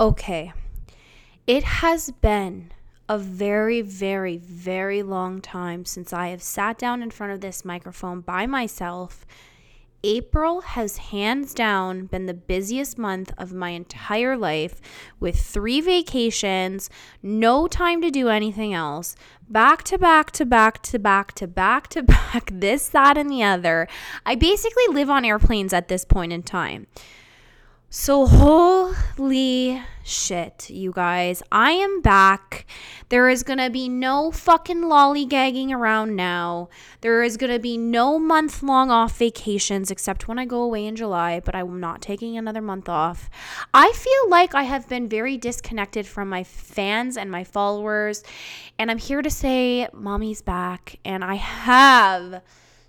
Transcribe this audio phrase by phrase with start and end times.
[0.00, 0.54] Okay.
[1.46, 2.72] It has been
[3.06, 7.66] a very, very, very long time since I have sat down in front of this
[7.66, 9.26] microphone by myself.
[10.02, 14.80] April has hands down been the busiest month of my entire life
[15.18, 16.88] with three vacations,
[17.22, 19.14] no time to do anything else,
[19.50, 23.42] back to back to back to back to back to back, this, that, and the
[23.42, 23.86] other.
[24.24, 26.86] I basically live on airplanes at this point in time.
[27.92, 31.42] So, holy shit, you guys.
[31.50, 32.64] I am back.
[33.08, 36.68] There is going to be no fucking lollygagging around now.
[37.00, 40.86] There is going to be no month long off vacations except when I go away
[40.86, 43.28] in July, but I'm not taking another month off.
[43.74, 48.22] I feel like I have been very disconnected from my fans and my followers,
[48.78, 52.40] and I'm here to say, Mommy's back, and I have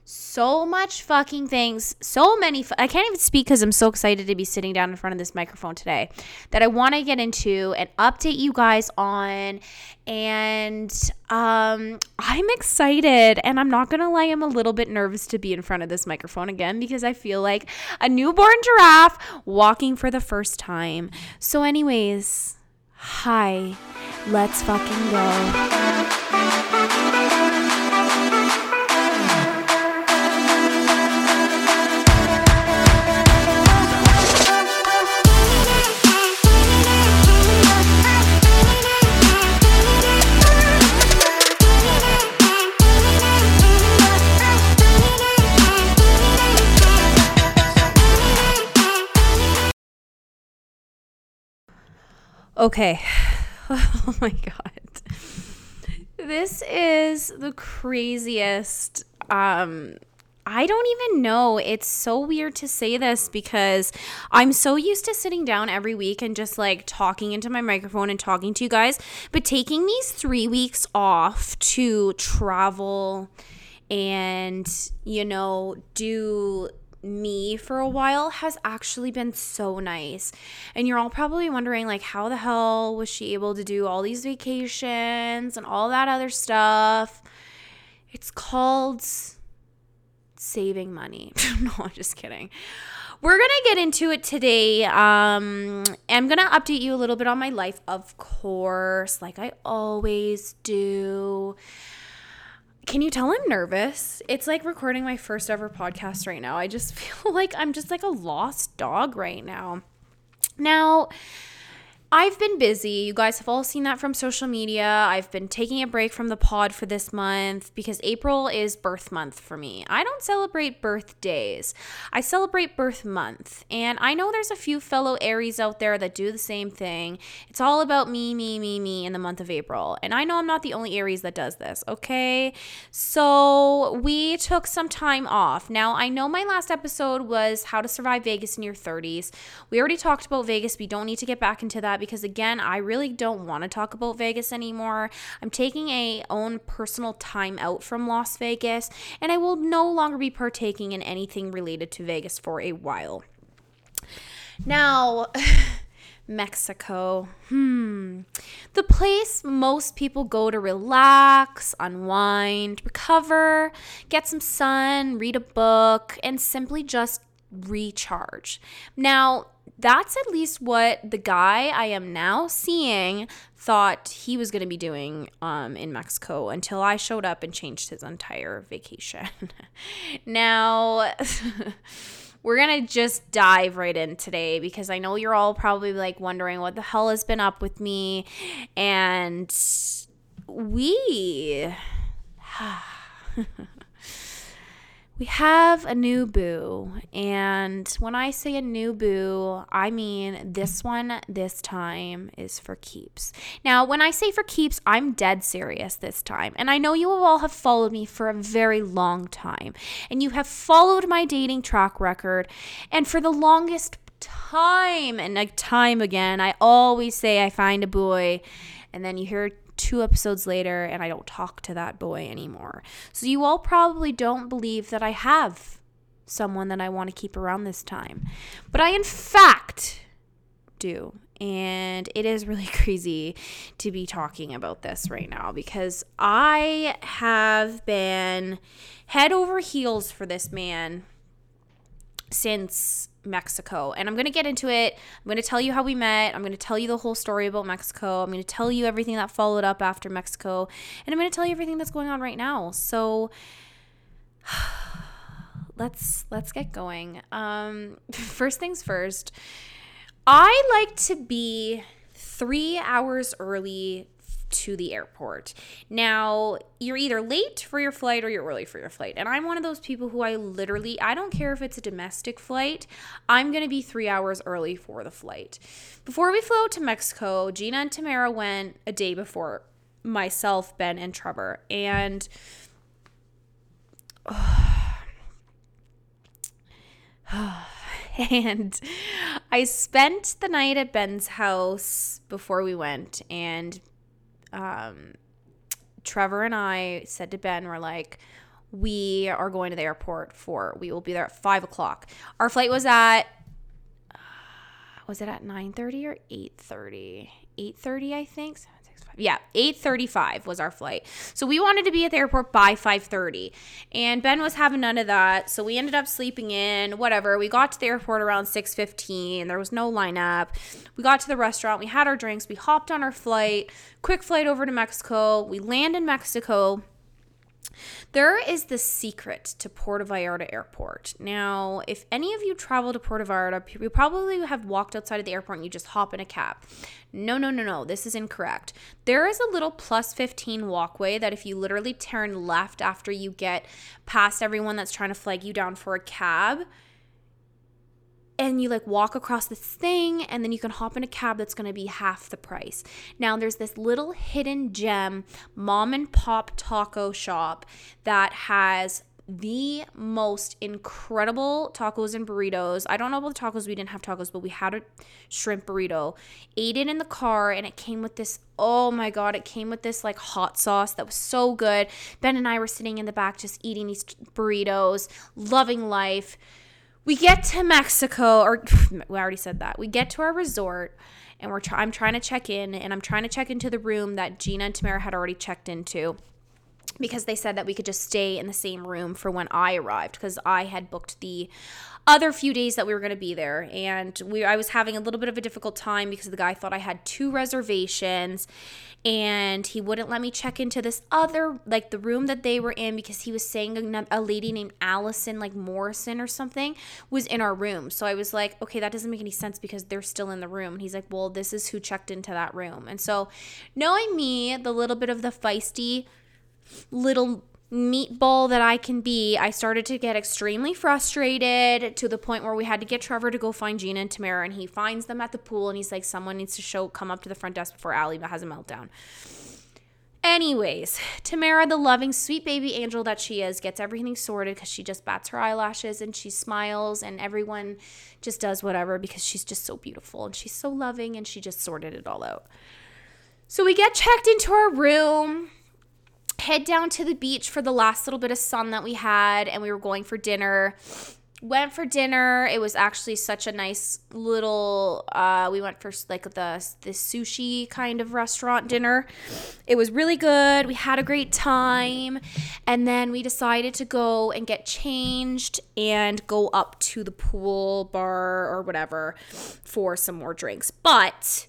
[0.03, 2.65] so much fucking things, so many.
[2.77, 5.19] I can't even speak because I'm so excited to be sitting down in front of
[5.19, 6.09] this microphone today
[6.49, 9.59] that I want to get into and update you guys on.
[10.07, 10.91] And
[11.29, 15.53] um, I'm excited, and I'm not gonna lie, I'm a little bit nervous to be
[15.53, 20.09] in front of this microphone again because I feel like a newborn giraffe walking for
[20.09, 21.11] the first time.
[21.39, 22.57] So, anyways,
[22.95, 23.75] hi,
[24.27, 26.17] let's fucking go.
[52.61, 53.01] Okay.
[53.73, 54.81] Oh my god.
[56.17, 59.95] This is the craziest um
[60.45, 61.57] I don't even know.
[61.57, 63.93] It's so weird to say this because
[64.29, 68.09] I'm so used to sitting down every week and just like talking into my microphone
[68.09, 68.99] and talking to you guys.
[69.31, 73.29] But taking these three weeks off to travel
[73.89, 74.67] and,
[75.05, 76.69] you know, do
[77.03, 80.31] me for a while has actually been so nice.
[80.75, 84.01] And you're all probably wondering like how the hell was she able to do all
[84.01, 87.21] these vacations and all that other stuff?
[88.11, 89.03] It's called
[90.35, 91.33] saving money.
[91.61, 92.49] no, I'm just kidding.
[93.21, 94.83] We're going to get into it today.
[94.85, 99.37] Um, I'm going to update you a little bit on my life, of course, like
[99.37, 101.55] I always do.
[102.85, 104.21] Can you tell I'm nervous?
[104.27, 106.57] It's like recording my first ever podcast right now.
[106.57, 109.81] I just feel like I'm just like a lost dog right now.
[110.57, 111.09] Now,
[112.13, 112.89] I've been busy.
[112.89, 114.85] You guys have all seen that from social media.
[114.85, 119.13] I've been taking a break from the pod for this month because April is birth
[119.13, 119.85] month for me.
[119.87, 121.73] I don't celebrate birthdays,
[122.11, 123.63] I celebrate birth month.
[123.71, 127.17] And I know there's a few fellow Aries out there that do the same thing.
[127.47, 129.97] It's all about me, me, me, me in the month of April.
[130.03, 132.53] And I know I'm not the only Aries that does this, okay?
[132.91, 135.69] So we took some time off.
[135.69, 139.31] Now, I know my last episode was how to survive Vegas in your 30s.
[139.69, 140.77] We already talked about Vegas.
[140.77, 143.69] We don't need to get back into that because again, I really don't want to
[143.69, 145.09] talk about Vegas anymore.
[145.41, 148.89] I'm taking a own personal time out from Las Vegas
[149.21, 153.23] and I will no longer be partaking in anything related to Vegas for a while.
[154.65, 155.27] Now,
[156.27, 157.27] Mexico.
[157.49, 158.21] Hmm.
[158.73, 163.71] The place most people go to relax, unwind, recover,
[164.09, 167.21] get some sun, read a book, and simply just
[167.51, 168.61] recharge.
[168.95, 169.47] Now,
[169.81, 173.27] that's at least what the guy I am now seeing
[173.57, 177.53] thought he was going to be doing um, in Mexico until I showed up and
[177.53, 179.27] changed his entire vacation.
[180.25, 181.13] now,
[182.43, 186.19] we're going to just dive right in today because I know you're all probably like
[186.19, 188.25] wondering what the hell has been up with me.
[188.75, 189.53] And
[190.47, 191.73] we.
[195.21, 196.93] we have a new boo.
[197.13, 202.75] And when I say a new boo, I mean this one this time is for
[202.77, 203.31] keeps.
[203.63, 206.53] Now, when I say for keeps, I'm dead serious this time.
[206.55, 209.75] And I know you all have followed me for a very long time.
[210.09, 212.47] And you have followed my dating track record.
[212.91, 217.87] And for the longest time and like time again, I always say I find a
[217.87, 218.41] boy.
[218.91, 219.51] And then you hear
[219.81, 222.83] two episodes later and I don't talk to that boy anymore.
[223.11, 225.79] So you all probably don't believe that I have
[226.27, 228.27] someone that I want to keep around this time.
[228.71, 230.01] But I, in fact,
[230.77, 231.13] do.
[231.39, 233.35] And it is really crazy
[233.79, 238.59] to be talking about this right now because I have been
[239.07, 241.03] head over heels for this man
[242.33, 243.93] since Mexico.
[243.93, 244.93] And I'm going to get into it.
[244.93, 246.33] I'm going to tell you how we met.
[246.35, 248.23] I'm going to tell you the whole story about Mexico.
[248.23, 250.67] I'm going to tell you everything that followed up after Mexico.
[251.05, 252.71] And I'm going to tell you everything that's going on right now.
[252.71, 253.31] So
[255.77, 257.21] let's let's get going.
[257.31, 259.31] Um first things first.
[260.25, 264.07] I like to be 3 hours early
[264.51, 265.53] to the airport.
[265.89, 269.15] Now, you're either late for your flight or you're early for your flight.
[269.17, 271.81] And I'm one of those people who I literally, I don't care if it's a
[271.81, 272.87] domestic flight,
[273.27, 275.59] I'm going to be three hours early for the flight.
[276.05, 279.63] Before we flew to Mexico, Gina and Tamara went a day before
[280.03, 281.59] myself, Ben, and Trevor.
[281.69, 282.27] And.
[288.17, 288.79] and
[289.51, 293.79] I spent the night at Ben's house before we went, and
[294.53, 295.13] um,
[296.03, 298.19] Trevor and I said to Ben, we're like,
[298.71, 302.07] we are going to the airport for, we will be there at five o'clock.
[302.39, 303.23] Our flight was at,
[304.13, 304.17] uh,
[305.07, 307.29] was it at 9.30 or 8.30?
[307.57, 308.59] 8.30, I think
[309.17, 311.05] yeah 8.35 was our flight.
[311.33, 313.51] So we wanted to be at the airport by 5.30
[313.91, 317.37] and ben was having none of that so we ended up sleeping in whatever.
[317.37, 320.49] We got to the airport around 6.15 there was no lineup.
[320.95, 321.79] We got to the restaurant.
[321.79, 322.47] We had our drinks.
[322.47, 323.71] We hopped on our flight.
[324.01, 325.43] Quick flight over to mexico.
[325.43, 326.83] We land in mexico
[328.11, 331.13] there is the secret to Puerto Vallarta Airport.
[331.19, 335.25] Now, if any of you travel to Puerto Vallarta, you probably have walked outside of
[335.25, 336.57] the airport and you just hop in a cab.
[337.13, 337.85] No, no, no, no.
[337.85, 338.73] This is incorrect.
[339.05, 343.31] There is a little plus 15 walkway that if you literally turn left after you
[343.31, 343.65] get
[344.05, 346.59] past everyone that's trying to flag you down for a cab,
[348.47, 351.37] and you like walk across this thing and then you can hop in a cab
[351.37, 352.83] that's going to be half the price.
[353.19, 355.23] Now there's this little hidden gem
[355.55, 357.65] mom and pop taco shop
[358.03, 362.85] that has the most incredible tacos and burritos.
[362.89, 363.67] I don't know about the tacos.
[363.67, 364.81] We didn't have tacos, but we had a
[365.29, 366.17] shrimp burrito.
[366.57, 368.39] Ate it in the car, and it came with this.
[368.59, 369.35] Oh my god!
[369.35, 371.87] It came with this like hot sauce that was so good.
[372.19, 376.37] Ben and I were sitting in the back just eating these burritos, loving life.
[377.03, 379.79] We get to Mexico, or we already said that.
[379.79, 380.97] We get to our resort,
[381.39, 381.61] and we're.
[381.71, 384.65] I'm trying to check in, and I'm trying to check into the room that Gina
[384.65, 386.17] and Tamara had already checked into
[386.99, 389.75] because they said that we could just stay in the same room for when I
[389.75, 391.49] arrived because I had booked the
[392.07, 394.97] other few days that we were going to be there and we I was having
[394.97, 398.47] a little bit of a difficult time because the guy thought I had two reservations
[399.03, 402.73] and he wouldn't let me check into this other like the room that they were
[402.73, 406.75] in because he was saying a, a lady named Allison like Morrison or something
[407.09, 407.89] was in our room.
[407.89, 410.47] So I was like, okay, that doesn't make any sense because they're still in the
[410.47, 410.73] room.
[410.73, 412.87] And he's like, well, this is who checked into that room.
[412.87, 413.29] And so
[413.75, 416.05] knowing me, the little bit of the feisty
[416.91, 422.43] little meatball that I can be, I started to get extremely frustrated to the point
[422.43, 425.05] where we had to get Trevor to go find Gina and Tamara, and he finds
[425.05, 427.35] them at the pool, and he's like, "Someone needs to show come up to the
[427.35, 428.89] front desk before Allie has a meltdown."
[430.23, 434.83] Anyways, Tamara, the loving, sweet baby angel that she is, gets everything sorted because she
[434.83, 437.77] just bats her eyelashes and she smiles, and everyone
[438.21, 441.61] just does whatever because she's just so beautiful and she's so loving, and she just
[441.61, 442.45] sorted it all out.
[443.47, 445.49] So we get checked into our room
[446.41, 449.47] head down to the beach for the last little bit of sun that we had,
[449.47, 450.75] and we were going for dinner.
[451.43, 452.47] Went for dinner.
[452.51, 455.03] It was actually such a nice little.
[455.11, 459.07] Uh, we went for like the the sushi kind of restaurant dinner.
[459.65, 460.67] It was really good.
[460.67, 462.19] We had a great time,
[462.67, 467.85] and then we decided to go and get changed and go up to the pool
[467.85, 469.15] bar or whatever
[469.63, 470.69] for some more drinks.
[470.69, 471.47] But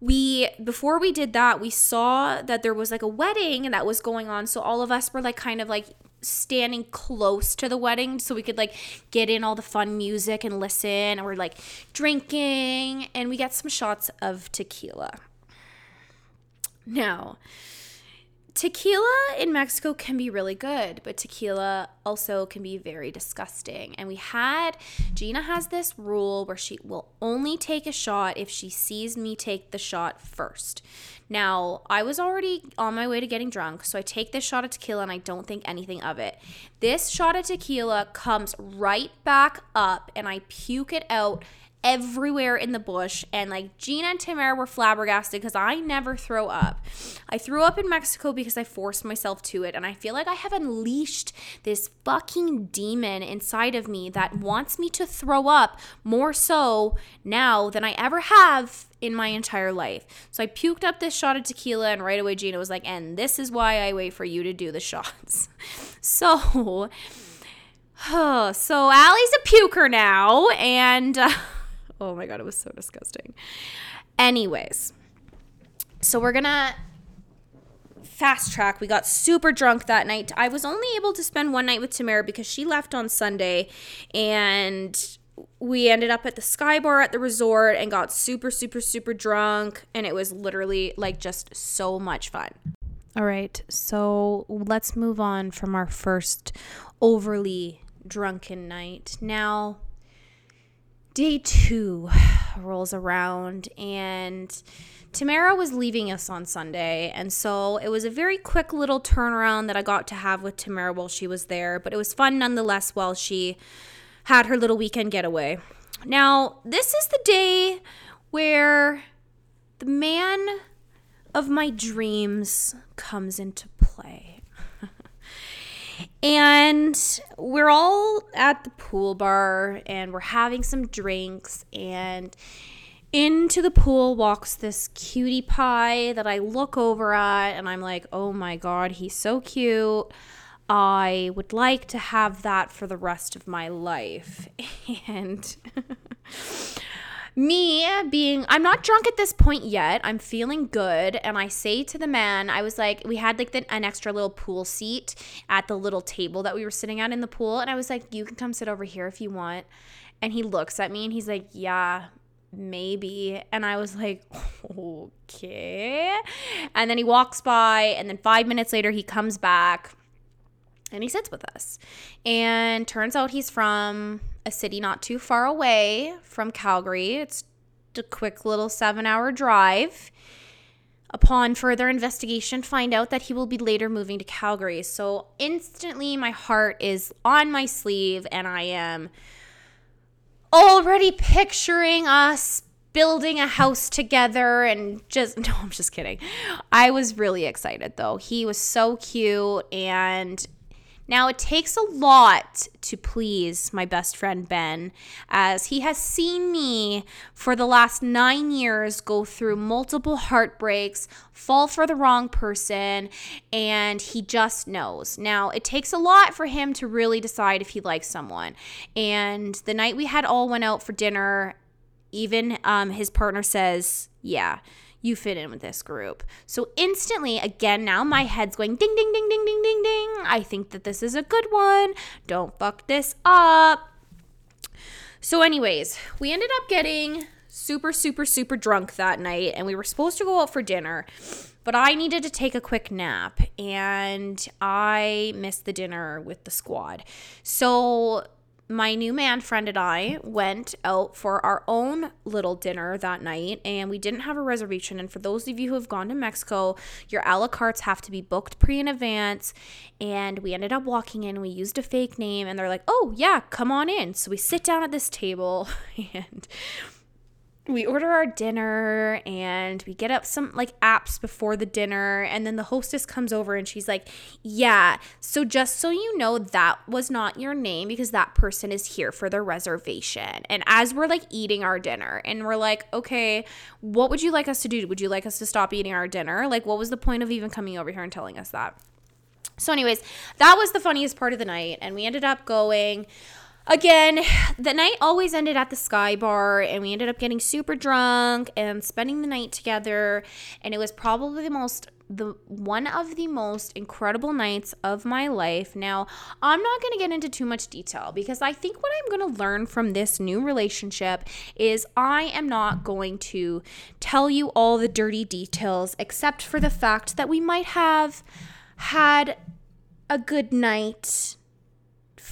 [0.00, 3.86] we before we did that we saw that there was like a wedding and that
[3.86, 4.46] was going on.
[4.46, 5.86] So all of us were like kind of like
[6.20, 8.74] standing close to the wedding so we could like
[9.10, 10.90] get in all the fun music and listen.
[10.90, 11.54] And we're like
[11.92, 15.18] drinking and we got some shots of tequila.
[16.86, 17.38] Now
[18.54, 23.94] tequila in Mexico can be really good, but tequila also can be very disgusting.
[23.96, 24.76] And we had,
[25.12, 29.34] Gina has this rule where she will only take a shot if she sees me
[29.34, 30.82] take the shot first.
[31.28, 34.64] Now, I was already on my way to getting drunk, so I take this shot
[34.64, 36.38] of tequila and I don't think anything of it.
[36.80, 41.44] This shot of tequila comes right back up and I puke it out
[41.84, 43.24] everywhere in the bush.
[43.32, 46.84] And like Gina and Tamara were flabbergasted because I never throw up.
[47.28, 49.74] I threw up in Mexico because I forced myself to it.
[49.74, 54.78] And I feel like I have unleashed this fucking demon inside of me that wants
[54.78, 60.28] me to throw up more so now than I ever have in my entire life.
[60.30, 63.18] So I puked up this shot of tequila, and right away Gina was like, and
[63.18, 65.50] this is why I wait for you to do the shots.
[66.00, 66.88] so
[68.08, 71.30] so Allie's a puker now, and uh,
[72.00, 73.34] oh my god, it was so disgusting.
[74.18, 74.92] Anyways,
[76.00, 76.74] so we're gonna
[78.02, 78.80] fast track.
[78.80, 80.30] We got super drunk that night.
[80.36, 83.68] I was only able to spend one night with Tamara because she left on Sunday,
[84.14, 85.18] and
[85.58, 89.14] we ended up at the Sky Bar at the resort and got super, super, super
[89.14, 92.50] drunk, and it was literally like just so much fun.
[93.16, 96.56] All right, so let's move on from our first
[97.00, 99.16] overly drunken night.
[99.20, 99.78] Now,
[101.14, 102.10] day two
[102.58, 104.62] rolls around, and
[105.12, 107.10] Tamara was leaving us on Sunday.
[107.14, 110.56] And so it was a very quick little turnaround that I got to have with
[110.56, 113.56] Tamara while she was there, but it was fun nonetheless while she
[114.24, 115.58] had her little weekend getaway.
[116.04, 117.80] Now, this is the day
[118.30, 119.04] where
[119.78, 120.44] the man
[121.34, 124.33] of my dreams comes into play.
[126.24, 132.34] And we're all at the pool bar and we're having some drinks and
[133.12, 138.06] into the pool walks this cutie pie that I look over at and I'm like,
[138.10, 140.10] "Oh my god, he's so cute."
[140.66, 144.48] I would like to have that for the rest of my life.
[145.06, 145.56] And
[147.36, 150.00] me being I'm not drunk at this point yet.
[150.04, 153.52] I'm feeling good and I say to the man, I was like we had like
[153.52, 155.14] the, an extra little pool seat
[155.48, 157.90] at the little table that we were sitting at in the pool and I was
[157.90, 159.66] like you can come sit over here if you want.
[160.22, 162.06] And he looks at me and he's like, "Yeah,
[162.50, 164.22] maybe." And I was like,
[164.78, 166.16] "Okay."
[166.74, 169.94] And then he walks by and then 5 minutes later he comes back
[170.92, 171.78] and he sits with us.
[172.24, 177.16] And turns out he's from a city not too far away from Calgary.
[177.16, 177.44] It's
[177.96, 180.10] a quick little seven hour drive.
[181.10, 184.82] Upon further investigation, find out that he will be later moving to Calgary.
[184.82, 189.10] So instantly, my heart is on my sleeve, and I am
[190.52, 196.16] already picturing us building a house together and just no i'm just kidding
[196.70, 200.46] i was really excited though he was so cute and
[201.06, 204.90] now, it takes a lot to please my best friend Ben,
[205.28, 211.66] as he has seen me for the last nine years go through multiple heartbreaks, fall
[211.66, 213.10] for the wrong person,
[213.52, 215.18] and he just knows.
[215.18, 218.54] Now, it takes a lot for him to really decide if he likes someone.
[218.96, 221.54] And the night we had all went out for dinner,
[222.12, 224.60] even um, his partner says, Yeah
[225.04, 226.22] you fit in with this group.
[226.46, 229.93] So instantly, again, now my head's going ding, ding, ding, ding, ding, ding, ding.
[230.34, 231.94] I think that this is a good one.
[232.26, 233.88] Don't fuck this up.
[235.20, 239.84] So, anyways, we ended up getting super, super, super drunk that night, and we were
[239.84, 241.06] supposed to go out for dinner,
[241.62, 246.50] but I needed to take a quick nap, and I missed the dinner with the
[246.50, 247.04] squad.
[247.44, 248.26] So,
[248.68, 253.60] my new man friend and I went out for our own little dinner that night,
[253.64, 254.98] and we didn't have a reservation.
[254.98, 256.76] And for those of you who have gone to Mexico,
[257.08, 259.52] your a la cartes have to be booked pre in advance.
[260.00, 263.12] And we ended up walking in, we used a fake name, and they're like, oh,
[263.16, 264.14] yeah, come on in.
[264.14, 265.68] So we sit down at this table,
[266.14, 266.48] and
[267.66, 272.46] we order our dinner and we get up some like apps before the dinner and
[272.46, 274.08] then the hostess comes over and she's like
[274.42, 278.96] yeah so just so you know that was not your name because that person is
[278.96, 280.42] here for their reservation.
[280.50, 283.46] And as we're like eating our dinner and we're like okay
[283.80, 284.86] what would you like us to do?
[284.86, 286.46] Would you like us to stop eating our dinner?
[286.46, 288.78] Like what was the point of even coming over here and telling us that?
[289.56, 290.02] So anyways
[290.36, 293.06] that was the funniest part of the night and we ended up going
[293.66, 294.20] again,
[294.58, 298.50] the night always ended at the Sky Bar, and we ended up getting super drunk
[298.56, 300.22] and spending the night together.
[300.62, 305.26] And it was probably the most the one of the most incredible nights of my
[305.26, 305.74] life.
[305.74, 306.06] Now,
[306.42, 309.34] I'm not going to get into too much detail because I think what I'm going
[309.34, 311.24] to learn from this new relationship
[311.56, 313.62] is I am not going to
[314.00, 318.22] tell you all the dirty details except for the fact that we might have
[318.76, 319.38] had
[320.10, 321.36] a good night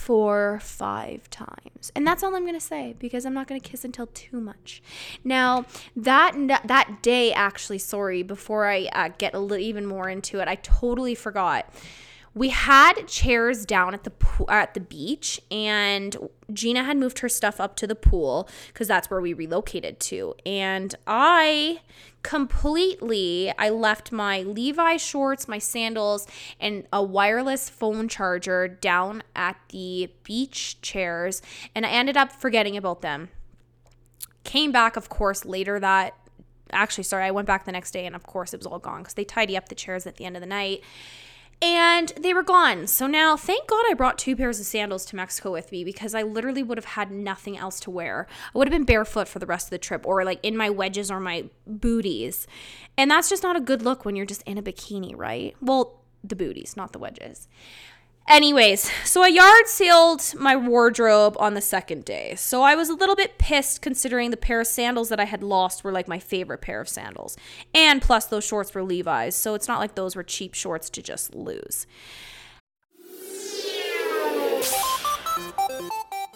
[0.03, 1.93] four, five times.
[1.95, 4.41] And that's all I'm going to say because I'm not going to kiss tell too
[4.41, 4.83] much.
[5.23, 10.41] Now, that that day actually, sorry, before I uh, get a little even more into
[10.41, 11.73] it, I totally forgot
[12.35, 16.17] we had chairs down at the pool, at the beach and
[16.53, 20.35] Gina had moved her stuff up to the pool cuz that's where we relocated to
[20.47, 21.81] and I
[22.23, 26.27] completely I left my Levi shorts, my sandals
[26.59, 31.43] and a wireless phone charger down at the beach chairs
[31.75, 33.29] and I ended up forgetting about them.
[34.45, 36.15] Came back of course later that
[36.73, 39.05] actually sorry, I went back the next day and of course it was all gone
[39.05, 40.83] cuz they tidy up the chairs at the end of the night
[41.63, 42.89] and they were gone.
[42.89, 46.13] So now, thank God I brought two pairs of sandals to Mexico with me because
[46.13, 48.27] I literally would have had nothing else to wear.
[48.53, 50.69] I would have been barefoot for the rest of the trip or like in my
[50.69, 52.49] wedges or my booties.
[52.99, 55.55] And that's just not a good look when you're just in a bikini, right?
[55.61, 57.47] Well, the booties, not the wedges.
[58.29, 62.35] Anyways, so I yard sealed my wardrobe on the second day.
[62.37, 65.43] So I was a little bit pissed considering the pair of sandals that I had
[65.43, 67.37] lost were like my favorite pair of sandals.
[67.75, 69.35] And plus, those shorts were Levi's.
[69.35, 71.87] So it's not like those were cheap shorts to just lose.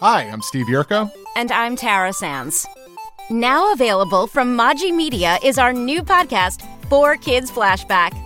[0.00, 1.10] Hi, I'm Steve Yurko.
[1.36, 2.66] And I'm Tara Sands.
[3.30, 8.25] Now available from Maji Media is our new podcast, Four Kids Flashback.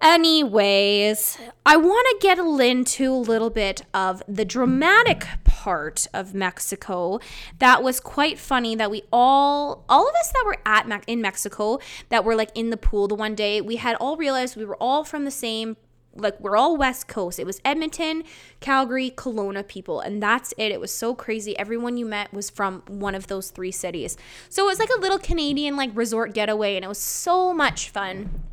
[0.00, 7.18] Anyways, I want to get into a little bit of the dramatic part of Mexico
[7.58, 11.20] that was quite funny that we all all of us that were at Me- in
[11.20, 14.64] Mexico that were like in the pool the one day, we had all realized we
[14.64, 15.76] were all from the same
[16.14, 17.40] like we're all west coast.
[17.40, 18.22] It was edmonton
[18.60, 20.70] calgary kelowna people and that's it.
[20.70, 21.58] It was so crazy.
[21.58, 24.16] Everyone you met was from one of those three cities.
[24.48, 27.90] So it was like a little canadian like resort getaway and it was so much
[27.90, 28.44] fun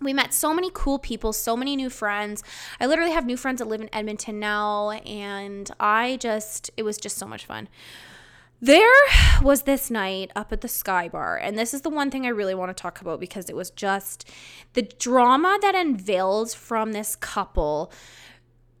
[0.00, 2.42] we met so many cool people, so many new friends.
[2.80, 6.98] I literally have new friends that live in Edmonton now, and I just, it was
[6.98, 7.68] just so much fun.
[8.60, 8.90] There
[9.40, 12.30] was this night up at the Sky Bar, and this is the one thing I
[12.30, 14.28] really want to talk about because it was just
[14.72, 17.92] the drama that unveiled from this couple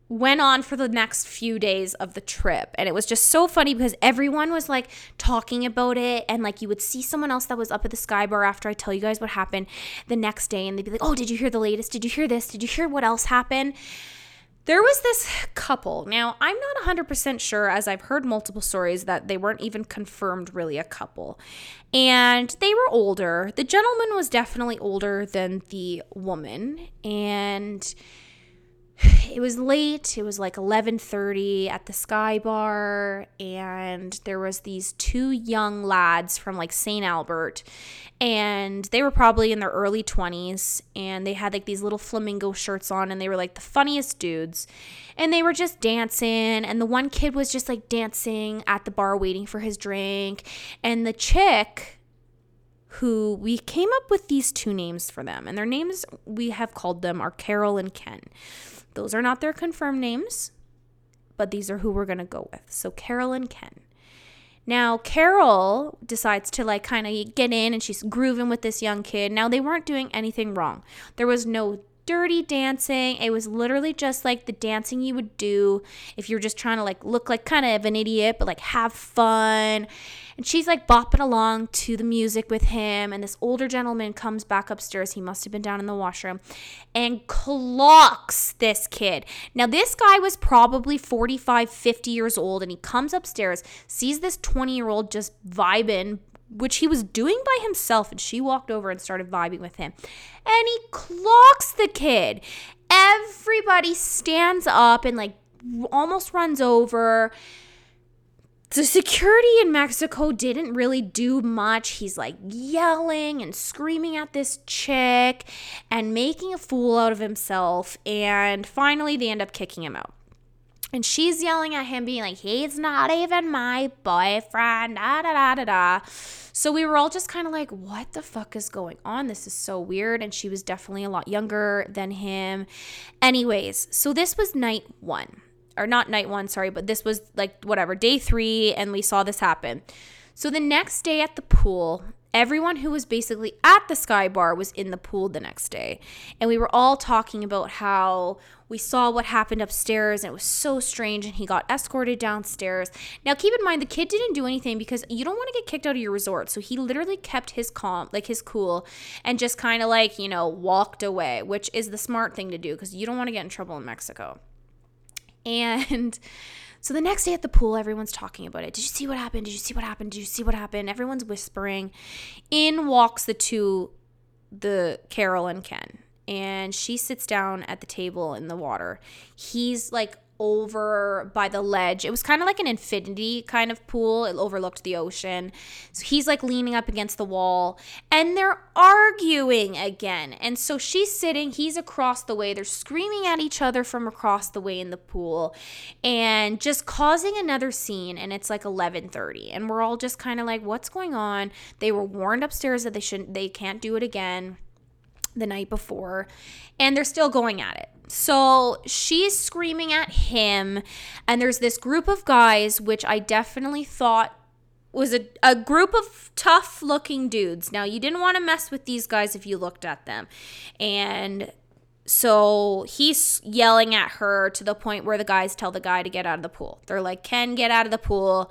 [0.08, 2.70] went on for the next few days of the trip.
[2.76, 6.24] And it was just so funny because everyone was like talking about it.
[6.28, 8.68] And like you would see someone else that was up at the sky bar after
[8.68, 9.66] i tell you guys what happened
[10.06, 10.66] the next day.
[10.66, 11.92] And they'd be like oh did you hear the latest?
[11.92, 12.48] Did you hear this?
[12.48, 13.74] Did you hear what else happened?
[14.64, 16.06] There was this couple.
[16.06, 20.54] Now i'm not 100% sure as i've heard multiple stories that they weren't even confirmed
[20.54, 21.38] really a couple.
[21.92, 23.50] And they were older.
[23.54, 26.88] The gentleman was definitely older than the woman.
[27.04, 27.94] And
[29.00, 30.18] it was late.
[30.18, 36.36] It was like 11:30 at the sky bar and there was these two young lads
[36.36, 37.04] from like St.
[37.04, 37.62] Albert
[38.20, 42.52] and they were probably in their early 20s and they had like these little flamingo
[42.52, 44.66] shirts on and they were like the funniest dudes.
[45.16, 48.90] And they were just dancing and the one kid was just like dancing at the
[48.90, 50.42] bar waiting for his drink.
[50.82, 52.00] And the chick
[52.92, 56.74] who we came up with these two names for them and their names we have
[56.74, 58.20] called them are Carol and Ken
[58.94, 60.52] those are not their confirmed names,
[61.36, 62.62] but these are who we're going to go with.
[62.68, 63.80] So Carol and Ken.
[64.66, 69.02] Now, Carol decides to like kind of get in and she's grooving with this young
[69.02, 69.32] kid.
[69.32, 70.82] Now, they weren't doing anything wrong.
[71.16, 73.16] There was no dirty dancing.
[73.16, 75.82] It was literally just like the dancing you would do
[76.16, 78.94] if you're just trying to like look like kind of an idiot, but like have
[78.94, 79.86] fun.
[80.38, 83.12] And she's like bopping along to the music with him.
[83.12, 85.12] And this older gentleman comes back upstairs.
[85.12, 86.40] He must have been down in the washroom
[86.94, 89.26] and clocks this kid.
[89.54, 92.62] Now, this guy was probably 45, 50 years old.
[92.62, 97.40] And he comes upstairs, sees this 20 year old just vibing, which he was doing
[97.44, 98.10] by himself.
[98.10, 99.92] And she walked over and started vibing with him.
[100.46, 102.40] And he clocks the kid.
[102.90, 105.36] Everybody stands up and like
[105.92, 107.30] almost runs over.
[108.70, 111.88] The security in Mexico didn't really do much.
[111.92, 115.44] He's like yelling and screaming at this chick
[115.90, 117.96] and making a fool out of himself.
[118.04, 120.12] And finally, they end up kicking him out.
[120.92, 125.54] And she's yelling at him, being like, he's not even my boyfriend, da da da
[125.54, 126.00] da da.
[126.06, 129.26] So we were all just kind of like, what the fuck is going on?
[129.26, 130.22] This is so weird.
[130.22, 132.66] And she was definitely a lot younger than him.
[133.20, 135.42] Anyways, so this was night one,
[135.76, 139.22] or not night one, sorry, but this was like whatever, day three, and we saw
[139.22, 139.82] this happen.
[140.34, 142.02] So the next day at the pool,
[142.34, 146.00] everyone who was basically at the Sky Bar was in the pool the next day.
[146.40, 148.38] And we were all talking about how
[148.68, 152.90] we saw what happened upstairs and it was so strange and he got escorted downstairs.
[153.24, 155.66] Now keep in mind the kid didn't do anything because you don't want to get
[155.66, 156.50] kicked out of your resort.
[156.50, 158.86] So he literally kept his calm, like his cool
[159.24, 162.58] and just kind of like, you know, walked away, which is the smart thing to
[162.58, 164.38] do because you don't want to get in trouble in Mexico.
[165.46, 166.18] And
[166.80, 168.74] so the next day at the pool, everyone's talking about it.
[168.74, 169.44] Did you see what happened?
[169.46, 170.12] Did you see what happened?
[170.12, 170.88] Did you see what happened?
[170.88, 171.90] Everyone's whispering.
[172.50, 173.90] In walks the two,
[174.52, 175.98] the Carol and Ken.
[176.26, 179.00] And she sits down at the table in the water.
[179.34, 182.04] He's like over by the ledge.
[182.04, 184.24] It was kind of like an infinity kind of pool.
[184.24, 185.52] It overlooked the ocean.
[185.92, 187.78] So he's like leaning up against the wall
[188.10, 190.34] and they're arguing again.
[190.34, 192.54] And so she's sitting, he's across the way.
[192.54, 195.54] They're screaming at each other from across the way in the pool
[196.04, 200.46] and just causing another scene and it's like 11:30 and we're all just kind of
[200.46, 201.50] like what's going on?
[201.80, 204.58] They were warned upstairs that they shouldn't they can't do it again
[205.36, 206.26] the night before
[206.78, 207.88] and they're still going at it.
[208.08, 210.82] So she's screaming at him,
[211.26, 214.34] and there's this group of guys, which I definitely thought
[214.92, 217.70] was a, a group of tough looking dudes.
[217.70, 220.26] Now, you didn't want to mess with these guys if you looked at them.
[220.80, 221.52] And
[222.06, 226.08] so he's yelling at her to the point where the guys tell the guy to
[226.08, 226.80] get out of the pool.
[226.86, 228.50] They're like, Ken, get out of the pool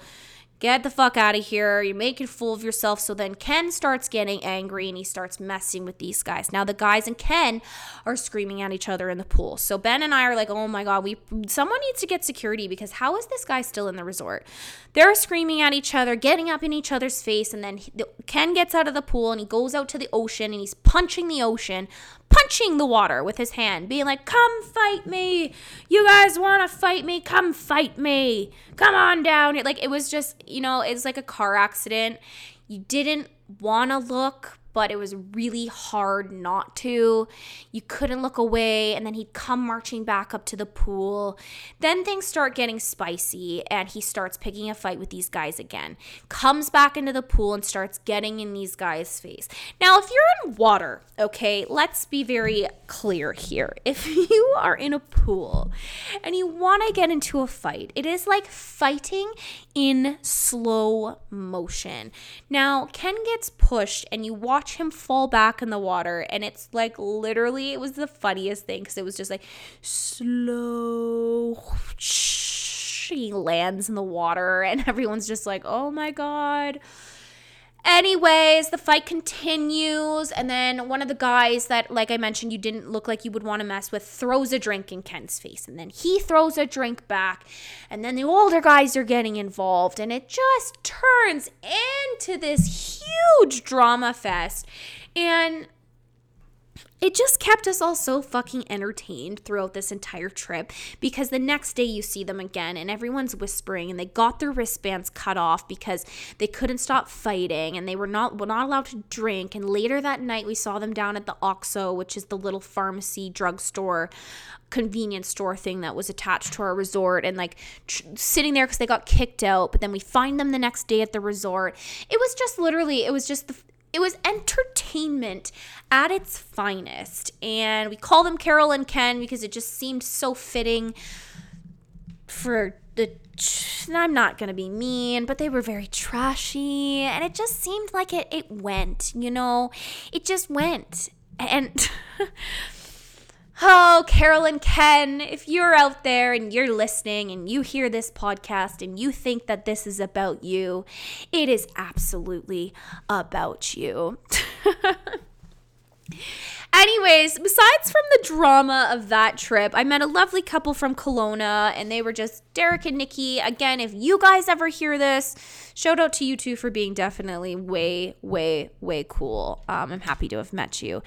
[0.59, 1.81] get the fuck out of here.
[1.81, 2.99] You're making a fool of yourself.
[2.99, 6.51] So then Ken starts getting angry and he starts messing with these guys.
[6.51, 7.61] Now the guys and Ken
[8.05, 9.57] are screaming at each other in the pool.
[9.57, 11.17] So Ben and I are like, oh my God, we
[11.47, 14.45] someone needs to get security because how is this guy still in the resort?
[14.93, 17.53] They're screaming at each other, getting up in each other's face.
[17.53, 17.91] And then he,
[18.25, 20.73] Ken gets out of the pool and he goes out to the ocean and he's
[20.73, 21.87] punching the ocean,
[22.29, 25.53] punching the water with his hand, being like, Come fight me.
[25.89, 27.21] You guys want to fight me?
[27.21, 28.51] Come fight me.
[28.75, 29.55] Come on down.
[29.63, 32.19] Like, it was just, you know, it's like a car accident.
[32.67, 37.27] You didn't want to look, but it was really hard not to.
[37.71, 41.39] You couldn't look away, and then he'd come marching back up to the pool.
[41.79, 45.97] Then things start getting spicy, and he starts picking a fight with these guys again.
[46.29, 49.47] Comes back into the pool and starts getting in these guys' face.
[49.81, 53.75] Now, if you're in water, okay, let's be very clear here.
[53.97, 55.71] If you are in a pool
[56.23, 59.31] and you want to get into a fight, it is like fighting
[59.73, 62.11] in slow motion.
[62.49, 66.43] Now, Ken gets pushed, and you watch watch him fall back in the water and
[66.43, 69.41] it's like literally it was the funniest thing because it was just like
[69.82, 71.58] slow
[71.97, 76.82] he lands in the water and everyone's just like oh my god
[77.89, 82.58] Anyways, the fight continues, and then one of the guys that, like I mentioned, you
[82.58, 85.69] didn't look like you would want to mess with throws a drink in Ken's face,
[85.69, 87.45] and then he throws a drink back,
[87.89, 91.50] and then the older guys are getting involved, and it just turns
[92.19, 93.02] into this
[93.39, 94.65] huge drama fest.
[95.15, 95.69] And
[96.99, 101.73] it just kept us all so fucking entertained throughout this entire trip because the next
[101.73, 105.67] day you see them again and everyone's whispering and they got their wristbands cut off
[105.67, 106.05] because
[106.39, 109.53] they couldn't stop fighting and they were not were not allowed to drink.
[109.53, 112.60] And later that night we saw them down at the OXXO which is the little
[112.62, 114.10] pharmacy drugstore
[114.69, 117.55] convenience store thing that was attached to our resort and like
[117.86, 119.71] tr- sitting there because they got kicked out.
[119.71, 121.75] But then we find them the next day at the resort.
[122.10, 123.55] It was just literally it was just the
[123.97, 125.51] it was entertainment
[125.89, 127.31] at its finest.
[127.41, 130.93] And we call them Carol and Ken because it just seemed so fitting
[132.27, 133.13] for the.
[133.91, 136.99] I'm not going to be mean, but they were very trashy.
[136.99, 139.71] And it just seemed like it, it went, you know?
[140.13, 141.10] It just went.
[141.39, 141.89] And.
[143.59, 148.11] Oh, Carol and Ken, if you're out there and you're listening and you hear this
[148.11, 150.85] podcast and you think that this is about you,
[151.31, 152.73] it is absolutely
[153.09, 154.19] about you.
[156.73, 161.73] Anyways, besides from the drama of that trip, I met a lovely couple from Kelowna
[161.75, 163.39] and they were just Derek and Nikki.
[163.39, 165.36] Again, if you guys ever hear this,
[165.73, 169.63] shout out to you two for being definitely way, way, way cool.
[169.67, 171.01] Um, I'm happy to have met you.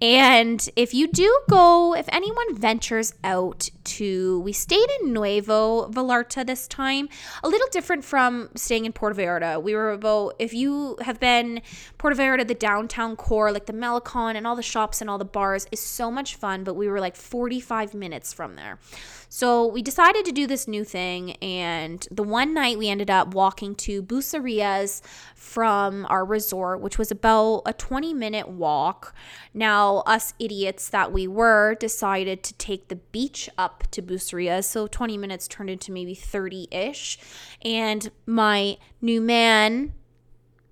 [0.00, 6.46] And if you do go, if anyone ventures out to, we stayed in Nuevo Vallarta
[6.46, 7.08] this time,
[7.42, 9.62] a little different from staying in Puerto Vallarta.
[9.62, 11.62] We were about, if you have been
[12.02, 15.24] Puerto Vallarta, the downtown core, like the Malecon and all the shops and all the
[15.24, 18.80] bars is so much fun, but we were like 45 minutes from there.
[19.28, 21.36] So we decided to do this new thing.
[21.36, 25.00] And the one night we ended up walking to Bucerias
[25.36, 29.14] from our resort, which was about a 20 minute walk.
[29.54, 34.64] Now, us idiots that we were decided to take the beach up to Bucerias.
[34.64, 37.20] So 20 minutes turned into maybe 30 ish.
[37.64, 39.92] And my new man,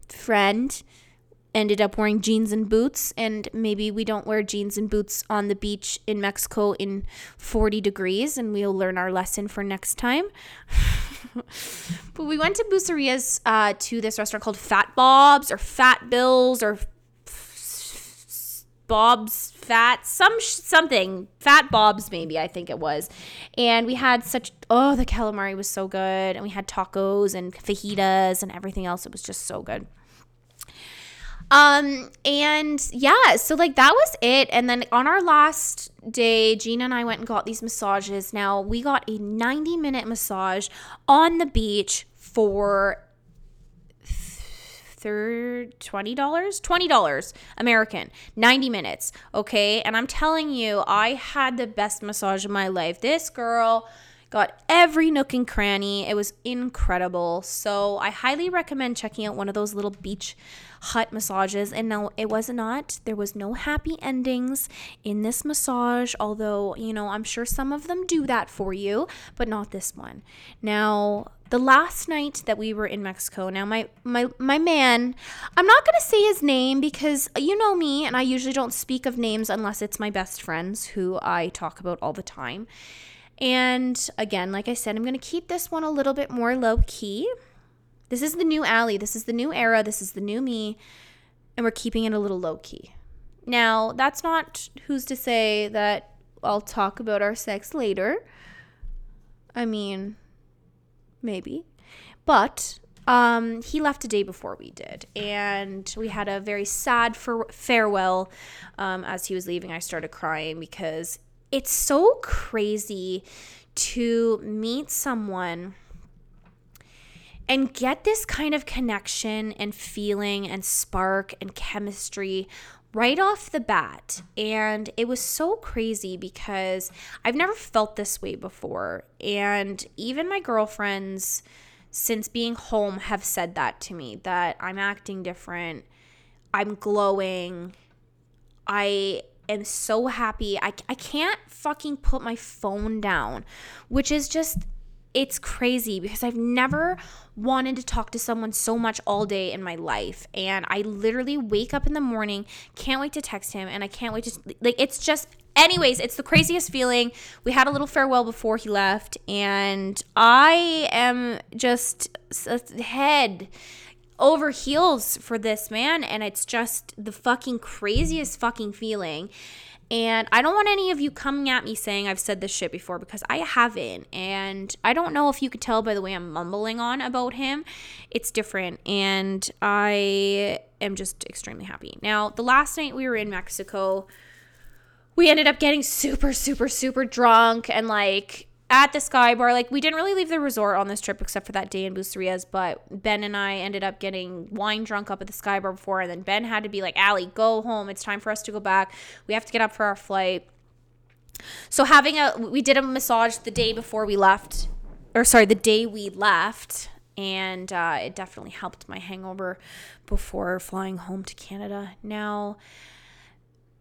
[0.08, 0.82] friend,
[1.54, 5.48] ended up wearing jeans and boots and maybe we don't wear jeans and boots on
[5.48, 7.04] the beach in Mexico in
[7.36, 10.26] 40 degrees and we'll learn our lesson for next time.
[12.14, 16.62] but we went to Bucerias uh, to this restaurant called Fat Bob's or Fat Bills
[16.62, 16.78] or
[18.90, 23.08] Bob's Fat some something Fat Bob's maybe I think it was,
[23.56, 26.00] and we had such oh the calamari was so good,
[26.34, 29.06] and we had tacos and fajitas and everything else.
[29.06, 29.86] It was just so good.
[31.50, 34.48] Um, and yeah, so like that was it.
[34.52, 38.32] And then on our last day, Gina and I went and got these massages.
[38.32, 40.68] Now we got a 90 minute massage
[41.08, 43.04] on the beach for
[45.00, 51.56] third twenty dollars twenty dollars american 90 minutes okay and i'm telling you i had
[51.56, 53.88] the best massage of my life this girl
[54.30, 59.48] got every nook and cranny it was incredible so i highly recommend checking out one
[59.48, 60.36] of those little beach
[60.80, 61.72] hut massages.
[61.72, 64.68] And no, it was not, there was no happy endings
[65.04, 69.06] in this massage, although, you know, I'm sure some of them do that for you,
[69.36, 70.22] but not this one.
[70.62, 75.16] Now, the last night that we were in Mexico, now my my my man,
[75.56, 78.72] I'm not going to say his name because you know me and I usually don't
[78.72, 82.68] speak of names unless it's my best friends who I talk about all the time.
[83.40, 86.56] And again, like I said, I'm going to keep this one a little bit more
[86.56, 87.28] low key
[88.10, 88.98] this is the new Allie.
[88.98, 89.82] This is the new era.
[89.82, 90.76] This is the new me.
[91.56, 92.92] And we're keeping it a little low key.
[93.46, 96.10] Now, that's not who's to say that
[96.42, 98.24] I'll talk about our sex later.
[99.54, 100.16] I mean,
[101.22, 101.64] maybe.
[102.26, 105.06] But um, he left a day before we did.
[105.14, 108.30] And we had a very sad for- farewell.
[108.76, 111.20] Um, as he was leaving, I started crying because
[111.52, 113.24] it's so crazy
[113.74, 115.74] to meet someone
[117.48, 122.48] and get this kind of connection and feeling and spark and chemistry
[122.92, 124.22] right off the bat.
[124.36, 126.92] And it was so crazy because
[127.24, 129.04] I've never felt this way before.
[129.20, 131.42] And even my girlfriends,
[131.90, 135.84] since being home, have said that to me that I'm acting different,
[136.54, 137.74] I'm glowing,
[138.66, 140.58] I am so happy.
[140.60, 143.44] I, I can't fucking put my phone down,
[143.88, 144.58] which is just
[145.12, 146.96] it's crazy because I've never
[147.36, 150.26] wanted to talk to someone so much all day in my life.
[150.34, 153.88] And I literally wake up in the morning, can't wait to text him, and I
[153.88, 157.10] can't wait to, like, it's just, anyways, it's the craziest feeling.
[157.42, 162.16] We had a little farewell before he left, and I am just
[162.80, 163.48] head
[164.20, 169.30] over heels for this man, and it's just the fucking craziest fucking feeling.
[169.90, 172.70] And I don't want any of you coming at me saying I've said this shit
[172.70, 174.06] before because I haven't.
[174.12, 177.34] And I don't know if you could tell by the way I'm mumbling on about
[177.34, 177.64] him.
[178.08, 178.78] It's different.
[178.86, 181.98] And I am just extremely happy.
[182.02, 184.06] Now, the last night we were in Mexico,
[185.16, 189.52] we ended up getting super, super, super drunk and like at the Sky Bar.
[189.52, 191.94] Like we didn't really leave the resort on this trip except for that day in
[191.94, 195.72] Bucerias, but Ben and I ended up getting wine drunk up at the Sky Bar
[195.72, 197.90] before, and then Ben had to be like, "Allie, go home.
[197.90, 198.94] It's time for us to go back.
[199.26, 200.46] We have to get up for our flight."
[201.68, 204.68] So having a we did a massage the day before we left,
[205.14, 209.58] or sorry, the day we left, and uh, it definitely helped my hangover
[210.06, 211.92] before flying home to Canada.
[212.02, 212.56] Now,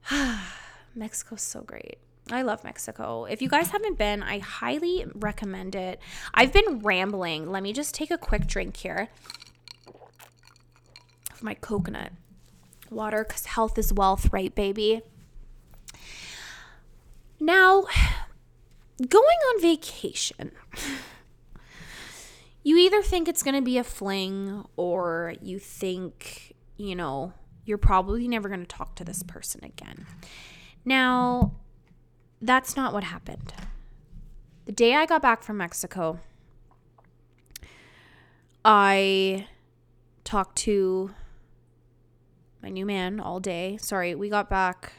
[0.95, 1.99] Mexico's so great.
[2.31, 3.25] I love Mexico.
[3.25, 5.99] If you guys haven't been, I highly recommend it.
[6.33, 7.49] I've been rambling.
[7.49, 9.09] Let me just take a quick drink here
[11.31, 12.11] of my coconut
[12.91, 15.01] water because health is wealth, right, baby?
[17.39, 17.85] Now,
[18.97, 20.51] going on vacation,
[22.63, 27.33] you either think it's going to be a fling or you think, you know,
[27.65, 30.05] you're probably never going to talk to this person again.
[30.83, 31.53] Now,
[32.41, 33.53] that's not what happened.
[34.65, 36.19] The day I got back from Mexico,
[38.63, 39.47] I
[40.23, 41.11] talked to
[42.61, 43.77] my new man all day.
[43.81, 44.93] Sorry, we got back.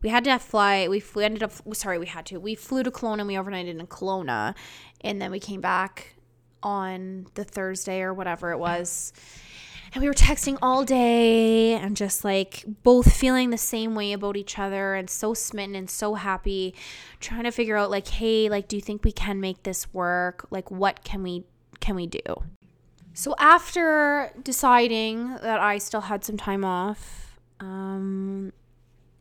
[0.00, 0.86] We had to fly.
[0.86, 1.52] We, ended up.
[1.74, 2.38] Sorry, we had to.
[2.38, 3.20] We flew to Kelowna.
[3.20, 4.54] And we overnighted in Kelowna,
[5.00, 6.14] and then we came back
[6.62, 9.12] on the Thursday or whatever it was
[9.94, 14.36] and we were texting all day and just like both feeling the same way about
[14.36, 16.74] each other and so smitten and so happy
[17.20, 20.46] trying to figure out like hey like do you think we can make this work?
[20.50, 21.44] Like what can we
[21.80, 22.20] can we do?
[23.14, 28.52] So after deciding that i still had some time off um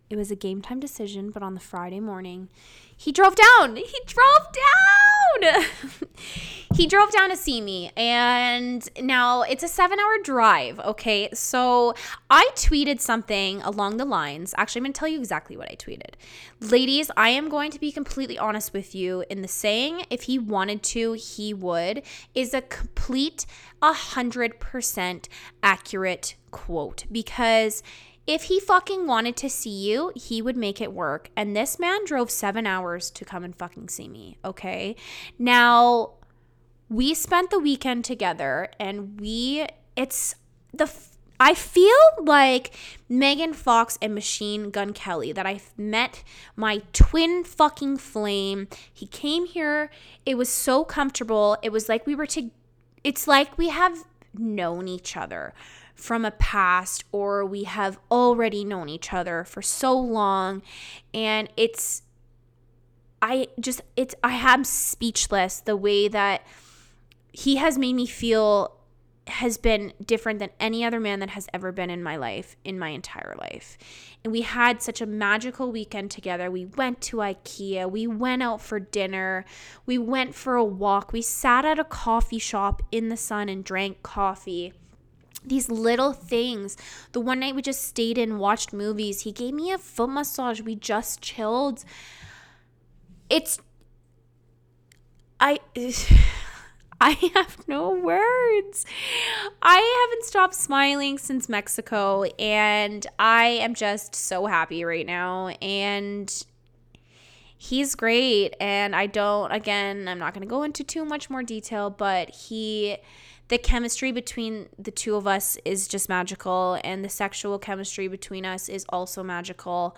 [0.09, 2.49] it was a game time decision but on the friday morning
[2.95, 5.17] he drove down he drove down
[6.75, 10.79] he drove down to see me, and now it's a seven hour drive.
[10.79, 11.93] Okay, so
[12.29, 14.53] I tweeted something along the lines.
[14.57, 16.13] Actually, I'm going to tell you exactly what I tweeted.
[16.61, 20.39] Ladies, I am going to be completely honest with you in the saying, if he
[20.39, 23.45] wanted to, he would, is a complete
[23.81, 25.27] 100%
[25.63, 27.83] accurate quote because
[28.27, 31.31] if he fucking wanted to see you, he would make it work.
[31.35, 34.97] And this man drove seven hours to come and fucking see me, okay?
[35.39, 36.11] Now,
[36.89, 40.35] we spent the weekend together and we, it's
[40.73, 40.91] the,
[41.39, 42.73] I feel like
[43.07, 46.23] Megan Fox and Machine Gun Kelly that I met
[46.57, 48.67] my twin fucking flame.
[48.91, 49.89] He came here.
[50.25, 51.57] It was so comfortable.
[51.61, 52.51] It was like we were to,
[53.05, 55.53] it's like we have known each other
[55.97, 60.61] from a past or we have already known each other for so long.
[61.13, 62.03] And it's
[63.21, 66.45] I just it's I am speechless the way that
[67.33, 68.73] he has made me feel
[69.25, 72.79] has been different than any other man that has ever been in my life in
[72.79, 73.77] my entire life.
[74.23, 76.49] And we had such a magical weekend together.
[76.49, 79.43] We went to IKEA, we went out for dinner,
[79.85, 83.65] we went for a walk, we sat at a coffee shop in the sun and
[83.65, 84.73] drank coffee
[85.49, 86.77] these little things.
[87.11, 89.21] The one night we just stayed in, watched movies.
[89.21, 90.61] He gave me a foot massage.
[90.61, 91.83] We just chilled.
[93.29, 93.59] It's
[95.39, 95.59] I
[96.99, 98.85] I have no words.
[99.61, 106.45] I haven't stopped smiling since Mexico and I am just so happy right now and
[107.55, 111.43] he's great and I don't again, I'm not going to go into too much more
[111.43, 112.97] detail, but he
[113.49, 118.45] the chemistry between the two of us is just magical and the sexual chemistry between
[118.45, 119.95] us is also magical.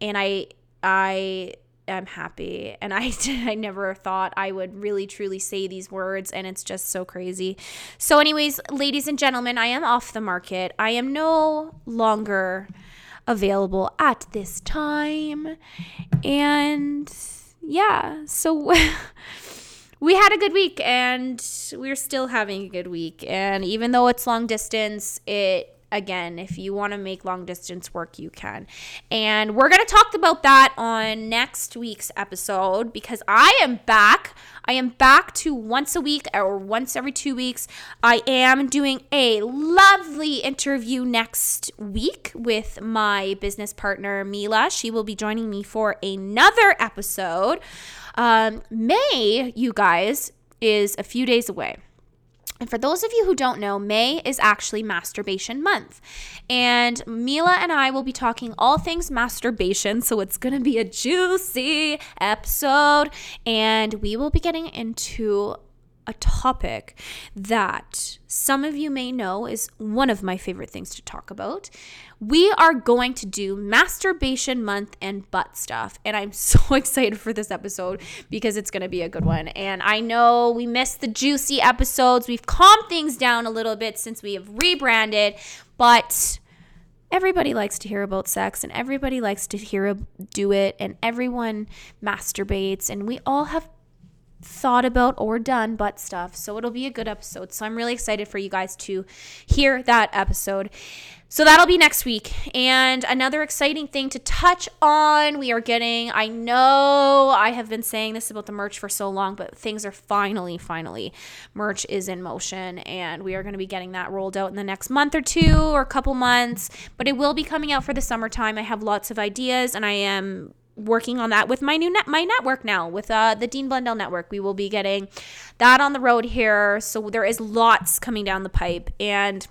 [0.00, 0.46] And i
[0.82, 1.54] i
[1.88, 2.76] am happy.
[2.80, 3.10] And i
[3.46, 7.56] i never thought i would really truly say these words and it's just so crazy.
[7.98, 10.72] So anyways ladies and gentlemen i am off the market.
[10.78, 12.68] I am no longer
[13.26, 15.56] available at this time.
[16.22, 17.12] And
[17.66, 18.72] yeah so
[20.04, 23.24] we had a good week and we're still having a good week.
[23.26, 27.94] And even though it's long distance, it again, if you want to make long distance
[27.94, 28.66] work, you can.
[29.10, 34.36] And we're going to talk about that on next week's episode because I am back.
[34.64, 37.68] I am back to once a week or once every two weeks.
[38.02, 44.70] I am doing a lovely interview next week with my business partner, Mila.
[44.70, 47.60] She will be joining me for another episode.
[48.16, 51.76] Um, May, you guys, is a few days away.
[52.60, 56.00] And for those of you who don't know, May is actually masturbation month.
[56.48, 60.00] And Mila and I will be talking all things masturbation.
[60.00, 63.10] So it's going to be a juicy episode.
[63.44, 65.56] And we will be getting into
[66.06, 66.98] a topic
[67.34, 71.70] that some of you may know is one of my favorite things to talk about.
[72.20, 75.98] We are going to do masturbation month and butt stuff.
[76.04, 79.48] And I'm so excited for this episode because it's going to be a good one.
[79.48, 82.28] And I know we missed the juicy episodes.
[82.28, 85.34] We've calmed things down a little bit since we have rebranded,
[85.76, 86.38] but
[87.14, 89.96] everybody likes to hear about sex and everybody likes to hear
[90.30, 91.68] do it and everyone
[92.02, 93.68] masturbates and we all have
[94.44, 96.36] thought about or done butt stuff.
[96.36, 97.52] So it'll be a good episode.
[97.52, 99.04] So I'm really excited for you guys to
[99.46, 100.70] hear that episode.
[101.28, 102.32] So that'll be next week.
[102.54, 107.82] And another exciting thing to touch on we are getting, I know I have been
[107.82, 111.12] saying this about the merch for so long, but things are finally, finally,
[111.52, 112.78] merch is in motion.
[112.80, 115.22] And we are going to be getting that rolled out in the next month or
[115.22, 116.70] two or a couple months.
[116.96, 118.56] But it will be coming out for the summertime.
[118.56, 122.06] I have lots of ideas and I am working on that with my new net
[122.06, 124.30] my network now with uh, the Dean Blundell network.
[124.30, 125.08] We will be getting
[125.58, 126.80] that on the road here.
[126.80, 129.46] So there is lots coming down the pipe and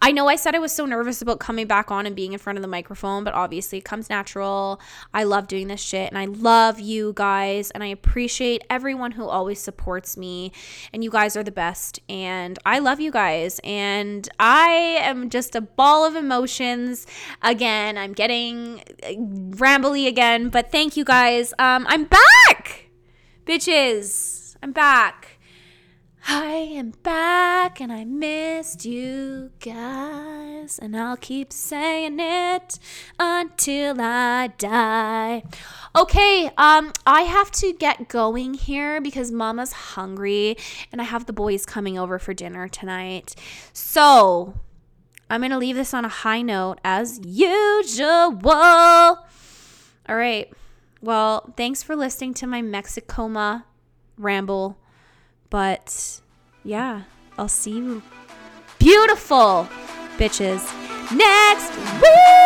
[0.00, 2.38] I know I said I was so nervous about coming back on and being in
[2.38, 4.80] front of the microphone, but obviously it comes natural.
[5.14, 9.26] I love doing this shit and I love you guys and I appreciate everyone who
[9.26, 10.52] always supports me.
[10.92, 12.00] And you guys are the best.
[12.08, 13.60] And I love you guys.
[13.64, 17.06] And I am just a ball of emotions.
[17.42, 19.08] Again, I'm getting uh,
[19.56, 21.52] rambly again, but thank you guys.
[21.58, 22.90] Um, I'm back,
[23.46, 24.56] bitches.
[24.62, 25.35] I'm back.
[26.28, 32.80] I am back and I missed you guys, and I'll keep saying it
[33.16, 35.44] until I die.
[35.94, 40.56] Okay, um, I have to get going here because Mama's hungry,
[40.90, 43.36] and I have the boys coming over for dinner tonight.
[43.72, 44.54] So
[45.30, 48.50] I'm gonna leave this on a high note as usual.
[48.52, 49.26] All
[50.08, 50.52] right.
[51.00, 53.62] Well, thanks for listening to my Mexicoma
[54.18, 54.76] ramble.
[55.50, 56.20] But
[56.64, 57.02] yeah,
[57.38, 58.02] I'll see you.
[58.78, 59.68] Beautiful.
[60.18, 60.64] Bitches.
[61.12, 61.76] Next.
[62.00, 62.45] Week.